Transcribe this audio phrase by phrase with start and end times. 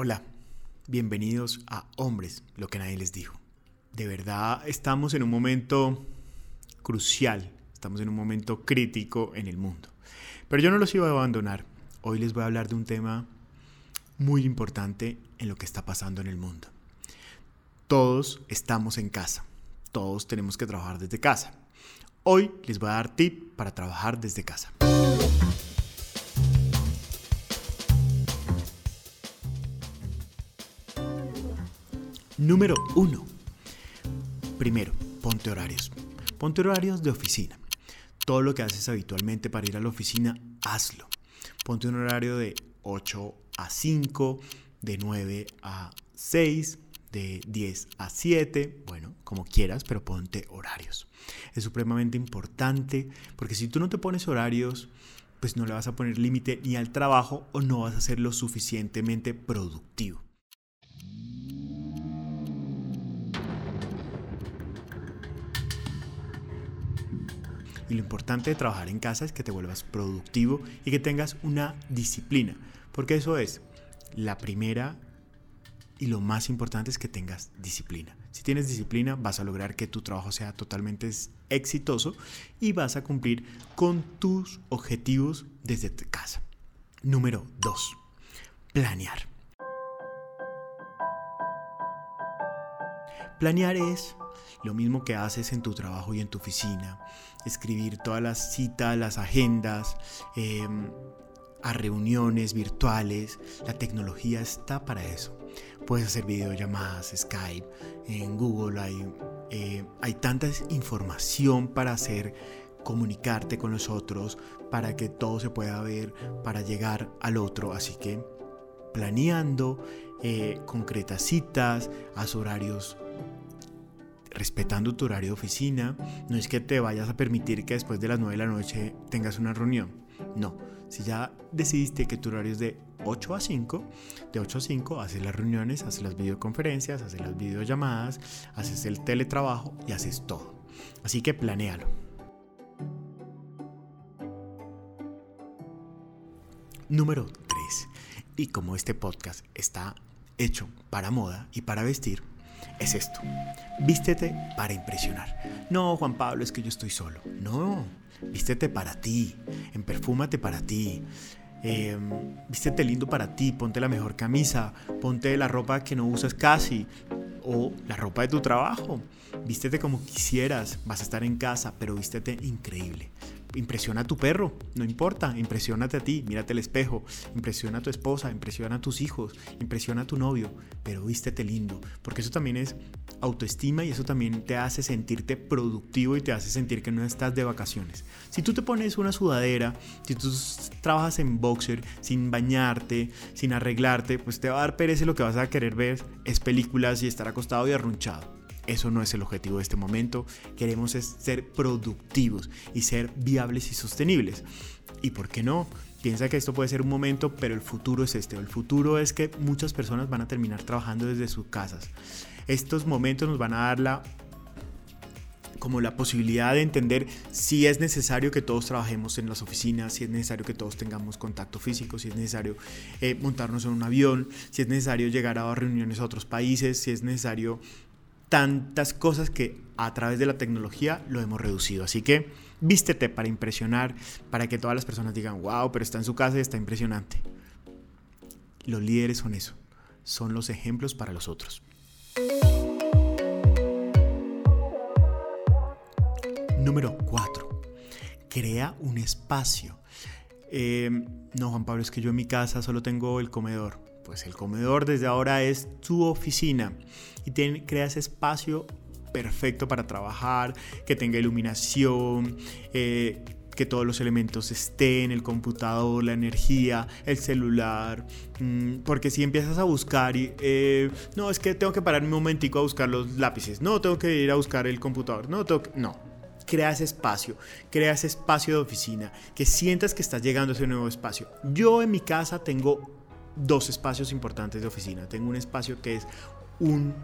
[0.00, 0.22] Hola,
[0.86, 3.40] bienvenidos a Hombres, lo que nadie les dijo.
[3.92, 6.06] De verdad estamos en un momento
[6.84, 9.88] crucial, estamos en un momento crítico en el mundo.
[10.46, 11.64] Pero yo no los iba a abandonar.
[12.02, 13.26] Hoy les voy a hablar de un tema
[14.18, 16.68] muy importante en lo que está pasando en el mundo.
[17.88, 19.46] Todos estamos en casa,
[19.90, 21.54] todos tenemos que trabajar desde casa.
[22.22, 24.72] Hoy les voy a dar tip para trabajar desde casa.
[32.38, 33.26] Número 1.
[34.60, 35.90] Primero, ponte horarios.
[36.38, 37.58] Ponte horarios de oficina.
[38.24, 41.08] Todo lo que haces habitualmente para ir a la oficina, hazlo.
[41.64, 44.40] Ponte un horario de 8 a 5,
[44.82, 46.78] de 9 a 6,
[47.10, 51.08] de 10 a 7, bueno, como quieras, pero ponte horarios.
[51.54, 54.88] Es supremamente importante porque si tú no te pones horarios,
[55.40, 58.20] pues no le vas a poner límite ni al trabajo o no vas a ser
[58.20, 60.27] lo suficientemente productivo.
[67.88, 71.36] Y lo importante de trabajar en casa es que te vuelvas productivo y que tengas
[71.42, 72.56] una disciplina.
[72.92, 73.60] Porque eso es
[74.14, 74.96] la primera
[75.98, 78.16] y lo más importante es que tengas disciplina.
[78.30, 81.10] Si tienes disciplina vas a lograr que tu trabajo sea totalmente
[81.48, 82.14] exitoso
[82.60, 86.42] y vas a cumplir con tus objetivos desde casa.
[87.02, 87.96] Número 2.
[88.72, 89.28] Planear.
[93.38, 94.16] Planear es
[94.64, 97.00] lo mismo que haces en tu trabajo y en tu oficina.
[97.46, 99.96] Escribir todas las citas, las agendas,
[100.36, 100.90] em,
[101.62, 103.38] a reuniones virtuales.
[103.66, 105.36] La tecnología está para eso.
[105.86, 107.66] Puedes hacer videollamadas, Skype,
[108.06, 109.14] en Google hay,
[109.50, 112.34] eh, hay tanta información para hacer
[112.84, 114.38] comunicarte con los otros,
[114.70, 116.12] para que todo se pueda ver,
[116.44, 117.72] para llegar al otro.
[117.72, 118.22] Así que
[118.92, 119.82] planeando
[120.22, 122.96] eh, concretas citas, haz horarios
[124.30, 125.96] respetando tu horario de oficina.
[126.28, 128.94] No es que te vayas a permitir que después de las 9 de la noche
[129.10, 129.90] tengas una reunión.
[130.36, 130.56] No,
[130.88, 133.84] si ya decidiste que tu horario es de 8 a 5,
[134.32, 138.20] de 8 a 5 haces las reuniones, haces las videoconferencias, haces las videollamadas,
[138.54, 140.54] haces el teletrabajo y haces todo.
[141.04, 141.88] Así que planéalo.
[146.88, 147.88] Número 3.
[148.36, 149.94] Y como este podcast está
[150.38, 152.22] hecho para moda y para vestir,
[152.78, 153.20] es esto.
[153.80, 155.66] Vístete para impresionar.
[155.70, 157.20] No, Juan Pablo, es que yo estoy solo.
[157.40, 157.84] No,
[158.22, 159.36] vístete para ti.
[159.84, 161.02] Perfúmate para ti.
[161.62, 163.52] Em, vístete lindo para ti.
[163.52, 164.72] Ponte la mejor camisa.
[165.00, 166.86] Ponte la ropa que no usas casi.
[167.42, 169.00] O la ropa de tu trabajo.
[169.46, 170.78] Vístete como quisieras.
[170.84, 173.10] Vas a estar en casa, pero vístete increíble
[173.54, 177.04] impresiona a tu perro, no importa, impresionate a ti, mírate el espejo,
[177.34, 180.50] impresiona a tu esposa, impresiona a tus hijos, impresiona a tu novio,
[180.82, 182.76] pero vístete lindo, porque eso también es
[183.20, 187.34] autoestima y eso también te hace sentirte productivo y te hace sentir que no estás
[187.34, 188.04] de vacaciones.
[188.30, 189.74] Si tú te pones una sudadera,
[190.06, 190.30] si tú
[190.80, 195.22] trabajas en boxer sin bañarte, sin arreglarte, pues te va a dar pereza lo que
[195.22, 198.38] vas a querer ver es películas y estar acostado y arrunchado.
[198.68, 200.26] Eso no es el objetivo de este momento.
[200.56, 204.44] Queremos ser productivos y ser viables y sostenibles.
[205.00, 205.66] ¿Y por qué no?
[206.02, 208.36] Piensa que esto puede ser un momento, pero el futuro es este.
[208.36, 211.88] El futuro es que muchas personas van a terminar trabajando desde sus casas.
[212.46, 214.02] Estos momentos nos van a dar la
[215.58, 220.04] como la posibilidad de entender si es necesario que todos trabajemos en las oficinas, si
[220.04, 222.56] es necesario que todos tengamos contacto físico, si es necesario
[223.00, 226.92] eh, montarnos en un avión, si es necesario llegar a reuniones a otros países, si
[226.92, 227.58] es necesario
[228.28, 231.84] tantas cosas que a través de la tecnología lo hemos reducido.
[231.84, 232.30] Así que
[232.60, 233.94] vístete para impresionar,
[234.30, 237.20] para que todas las personas digan, wow, pero está en su casa y está impresionante.
[238.64, 239.54] Los líderes son eso,
[240.02, 241.62] son los ejemplos para los otros.
[246.58, 247.62] Número 4.
[248.28, 249.78] Crea un espacio.
[250.50, 250.90] Eh,
[251.38, 254.34] no, Juan Pablo, es que yo en mi casa solo tengo el comedor pues el
[254.34, 256.72] comedor desde ahora es tu oficina
[257.26, 258.66] y crea creas espacio
[259.12, 260.54] perfecto para trabajar,
[260.86, 262.38] que tenga iluminación,
[262.72, 263.22] eh,
[263.54, 268.06] que todos los elementos estén, el computador, la energía, el celular,
[268.40, 272.14] mm, porque si empiezas a buscar y, eh, no, es que tengo que pararme un
[272.14, 275.64] momentico a buscar los lápices, no, tengo que ir a buscar el computador, no, tengo
[275.74, 276.00] no,
[276.46, 277.36] creas espacio,
[277.70, 281.28] creas espacio de oficina, que sientas que estás llegando a ese nuevo espacio.
[281.44, 282.97] Yo en mi casa tengo
[283.38, 285.08] dos espacios importantes de oficina.
[285.08, 286.06] Tengo un espacio que es
[286.60, 286.94] un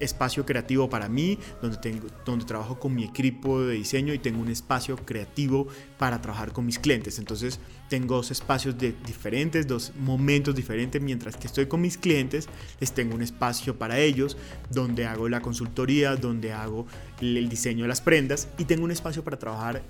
[0.00, 4.40] espacio creativo para mí, donde, tengo, donde trabajo con mi equipo de diseño y tengo
[4.40, 5.68] un espacio creativo
[5.98, 7.18] para trabajar con mis clientes.
[7.18, 11.00] Entonces tengo dos espacios de, diferentes, dos momentos diferentes.
[11.00, 12.48] Mientras que estoy con mis clientes,
[12.80, 14.36] les tengo un espacio para ellos,
[14.70, 16.86] donde hago la consultoría, donde hago
[17.20, 19.82] el diseño de las prendas y tengo un espacio para trabajar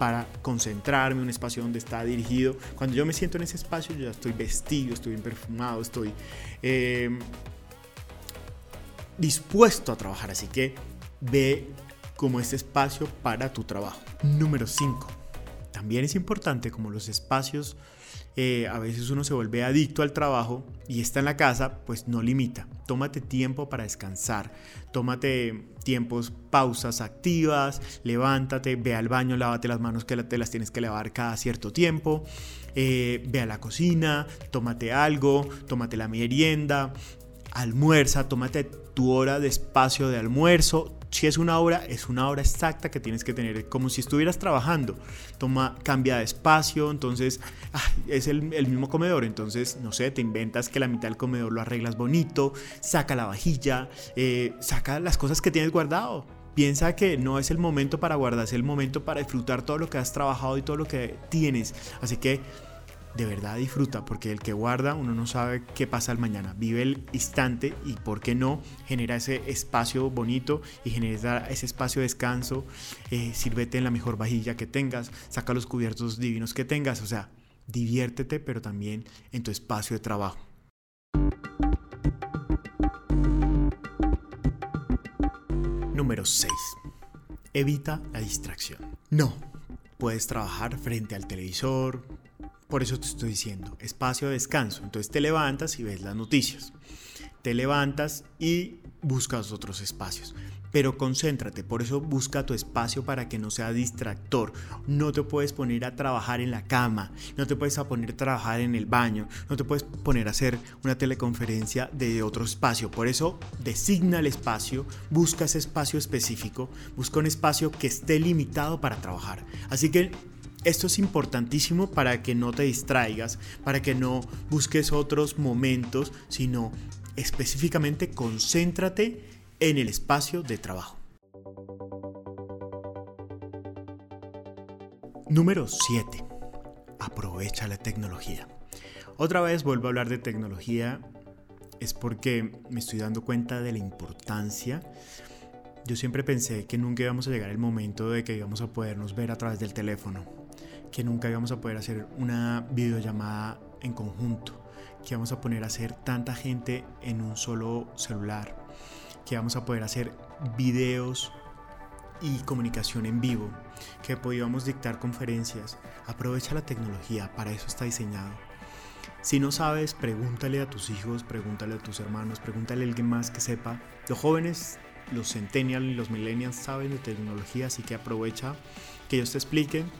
[0.00, 2.56] para concentrarme, un espacio donde está dirigido.
[2.74, 6.10] Cuando yo me siento en ese espacio, yo ya estoy vestido, estoy bien perfumado, estoy
[6.62, 7.10] eh,
[9.18, 10.30] dispuesto a trabajar.
[10.30, 10.74] Así que
[11.20, 11.68] ve
[12.16, 14.00] como este espacio para tu trabajo.
[14.22, 15.19] Número 5.
[15.80, 17.74] También es importante como los espacios,
[18.36, 22.06] eh, a veces uno se vuelve adicto al trabajo y está en la casa, pues
[22.06, 22.68] no limita.
[22.86, 24.52] Tómate tiempo para descansar,
[24.92, 30.70] tómate tiempos, pausas activas, levántate, ve al baño, lávate las manos que te las tienes
[30.70, 32.24] que lavar cada cierto tiempo,
[32.74, 36.92] eh, ve a la cocina, tómate algo, tómate la merienda,
[37.52, 40.99] almuerza, tómate tu hora de espacio de almuerzo.
[41.10, 44.38] Si es una hora, es una hora exacta que tienes que tener, como si estuvieras
[44.38, 44.96] trabajando.
[45.38, 47.40] Toma, cambia de espacio, entonces
[48.06, 51.60] es el, mismo comedor, entonces no sé, te inventas que la mitad del comedor lo
[51.60, 56.26] arreglas bonito, saca la vajilla, eh, saca las cosas que tienes guardado.
[56.54, 59.88] Piensa que no es el momento para guardar, es el momento para disfrutar todo lo
[59.88, 61.74] que has trabajado y todo lo que tienes.
[62.00, 62.40] Así que
[63.16, 66.54] de verdad disfruta, porque el que guarda uno no sabe qué pasa el mañana.
[66.56, 68.62] Vive el instante y, ¿por qué no?
[68.86, 72.64] Genera ese espacio bonito y genera ese espacio de descanso.
[73.10, 77.02] Eh, sírvete en la mejor vajilla que tengas, saca los cubiertos divinos que tengas.
[77.02, 77.28] O sea,
[77.66, 80.38] diviértete, pero también en tu espacio de trabajo.
[85.94, 86.50] Número 6.
[87.52, 88.96] Evita la distracción.
[89.10, 89.34] No,
[89.98, 92.02] puedes trabajar frente al televisor,
[92.70, 94.82] por eso te estoy diciendo, espacio de descanso.
[94.84, 96.72] Entonces te levantas y ves las noticias.
[97.42, 100.34] Te levantas y buscas otros espacios.
[100.72, 104.52] Pero concéntrate, por eso busca tu espacio para que no sea distractor.
[104.86, 108.60] No te puedes poner a trabajar en la cama, no te puedes poner a trabajar
[108.60, 112.90] en el baño, no te puedes poner a hacer una teleconferencia de otro espacio.
[112.90, 118.80] Por eso designa el espacio, busca ese espacio específico, busca un espacio que esté limitado
[118.80, 119.44] para trabajar.
[119.70, 120.12] Así que
[120.64, 124.20] esto es importantísimo para que no te distraigas, para que no
[124.50, 126.72] busques otros momentos, sino
[127.16, 129.24] específicamente concéntrate
[129.60, 130.98] en el espacio de trabajo.
[135.28, 136.24] Número 7.
[136.98, 138.48] Aprovecha la tecnología.
[139.16, 141.00] Otra vez vuelvo a hablar de tecnología,
[141.78, 144.82] es porque me estoy dando cuenta de la importancia.
[145.86, 149.14] Yo siempre pensé que nunca íbamos a llegar el momento de que íbamos a podernos
[149.14, 150.39] ver a través del teléfono
[150.90, 154.60] que nunca íbamos a poder hacer una videollamada en conjunto,
[155.06, 158.56] que vamos a poner a hacer tanta gente en un solo celular,
[159.24, 160.12] que vamos a poder hacer
[160.56, 161.32] videos
[162.20, 163.50] y comunicación en vivo,
[164.02, 165.78] que podíamos dictar conferencias.
[166.06, 168.30] Aprovecha la tecnología, para eso está diseñado.
[169.22, 173.30] Si no sabes, pregúntale a tus hijos, pregúntale a tus hermanos, pregúntale a alguien más
[173.30, 173.80] que sepa.
[174.08, 174.78] Los jóvenes,
[175.12, 178.54] los centennials y los millennials saben de tecnología, así que aprovecha
[179.08, 179.90] que ellos te expliquen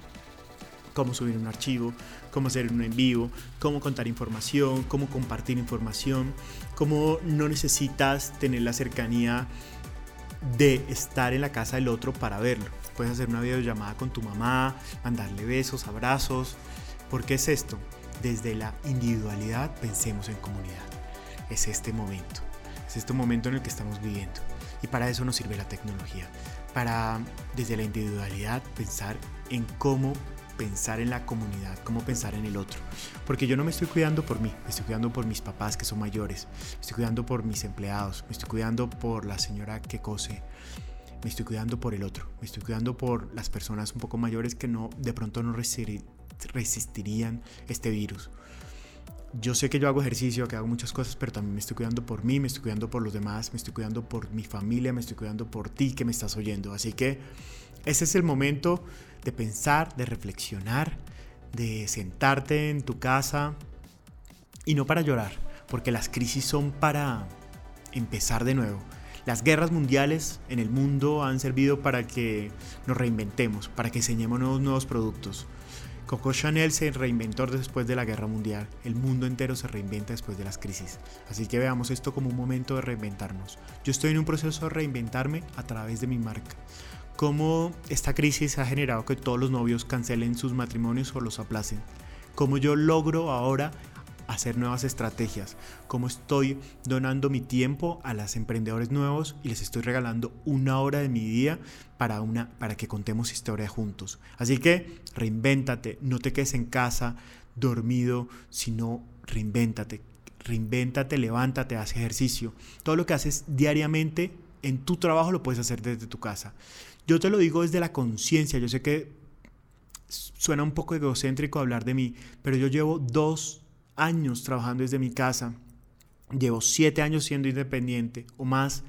[0.94, 1.92] cómo subir un archivo,
[2.30, 6.32] cómo hacer un en vivo, cómo contar información, cómo compartir información,
[6.74, 9.46] cómo no necesitas tener la cercanía
[10.56, 12.66] de estar en la casa del otro para verlo.
[12.96, 16.56] Puedes hacer una videollamada con tu mamá, mandarle besos, abrazos.
[17.10, 17.78] ¿Por qué es esto?
[18.22, 20.84] Desde la individualidad pensemos en comunidad.
[21.50, 22.40] Es este momento.
[22.86, 24.40] Es este momento en el que estamos viviendo.
[24.82, 26.28] Y para eso nos sirve la tecnología.
[26.74, 27.20] Para
[27.56, 29.16] desde la individualidad pensar
[29.50, 30.12] en cómo
[30.60, 32.78] pensar en la comunidad, cómo pensar en el otro.
[33.26, 35.86] Porque yo no me estoy cuidando por mí, me estoy cuidando por mis papás que
[35.86, 40.00] son mayores, me estoy cuidando por mis empleados, me estoy cuidando por la señora que
[40.00, 40.42] cose,
[41.24, 44.54] me estoy cuidando por el otro, me estoy cuidando por las personas un poco mayores
[44.54, 48.28] que no de pronto no resistirían este virus.
[49.40, 52.04] Yo sé que yo hago ejercicio, que hago muchas cosas, pero también me estoy cuidando
[52.04, 55.00] por mí, me estoy cuidando por los demás, me estoy cuidando por mi familia, me
[55.00, 56.74] estoy cuidando por ti que me estás oyendo.
[56.74, 57.18] Así que
[57.84, 58.84] ese es el momento
[59.24, 60.96] de pensar, de reflexionar,
[61.52, 63.54] de sentarte en tu casa
[64.64, 65.32] y no para llorar,
[65.68, 67.26] porque las crisis son para
[67.92, 68.80] empezar de nuevo.
[69.26, 72.50] Las guerras mundiales en el mundo han servido para que
[72.86, 75.46] nos reinventemos, para que enseñemos nuevos, nuevos productos.
[76.06, 78.66] Coco Chanel se reinventó después de la guerra mundial.
[78.82, 80.98] El mundo entero se reinventa después de las crisis.
[81.28, 83.58] Así que veamos esto como un momento de reinventarnos.
[83.84, 86.56] Yo estoy en un proceso de reinventarme a través de mi marca
[87.16, 91.80] cómo esta crisis ha generado que todos los novios cancelen sus matrimonios o los aplacen.
[92.34, 93.72] Cómo yo logro ahora
[94.30, 95.56] hacer nuevas estrategias,
[95.88, 101.00] cómo estoy donando mi tiempo a los emprendedores nuevos y les estoy regalando una hora
[101.00, 101.58] de mi día
[101.98, 104.20] para, una, para que contemos historia juntos.
[104.38, 107.16] Así que reinvéntate, no te quedes en casa
[107.56, 110.00] dormido, sino reinvéntate,
[110.38, 112.54] reinvéntate, levántate, haz ejercicio.
[112.84, 114.30] Todo lo que haces diariamente
[114.62, 116.54] en tu trabajo lo puedes hacer desde tu casa.
[117.06, 119.12] Yo te lo digo desde la conciencia, yo sé que
[120.08, 123.62] suena un poco egocéntrico hablar de mí, pero yo llevo dos
[123.96, 125.54] años trabajando desde mi casa,
[126.36, 128.84] llevo siete años siendo independiente o más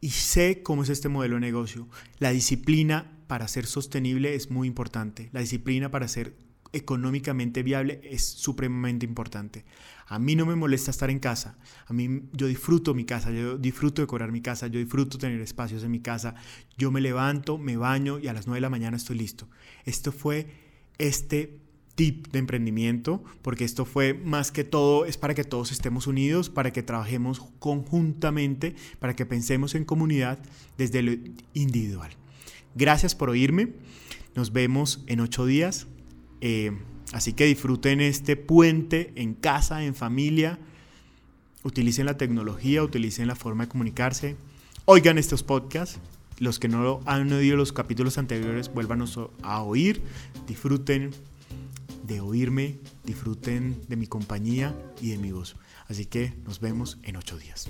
[0.00, 1.88] y sé cómo es este modelo de negocio.
[2.18, 6.34] La disciplina para ser sostenible es muy importante, la disciplina para ser
[6.74, 9.64] económicamente viable es supremamente importante.
[10.06, 11.56] A mí no me molesta estar en casa.
[11.86, 15.82] A mí yo disfruto mi casa, yo disfruto decorar mi casa, yo disfruto tener espacios
[15.82, 16.34] en mi casa.
[16.76, 19.48] Yo me levanto, me baño y a las 9 de la mañana estoy listo.
[19.84, 20.46] Esto fue
[20.98, 21.60] este
[21.94, 26.50] tip de emprendimiento, porque esto fue más que todo, es para que todos estemos unidos,
[26.50, 30.38] para que trabajemos conjuntamente, para que pensemos en comunidad
[30.76, 31.12] desde lo
[31.54, 32.10] individual.
[32.74, 33.72] Gracias por oírme.
[34.34, 35.86] Nos vemos en ocho días.
[36.40, 36.72] Eh,
[37.12, 40.58] así que disfruten este puente en casa, en familia.
[41.62, 44.36] Utilicen la tecnología, utilicen la forma de comunicarse.
[44.84, 45.98] Oigan estos podcasts.
[46.38, 49.04] Los que no han oído los capítulos anteriores, vuelvan
[49.42, 50.02] a oír.
[50.48, 51.12] Disfruten
[52.06, 55.56] de oírme, disfruten de mi compañía y de mi voz.
[55.88, 57.68] Así que nos vemos en ocho días.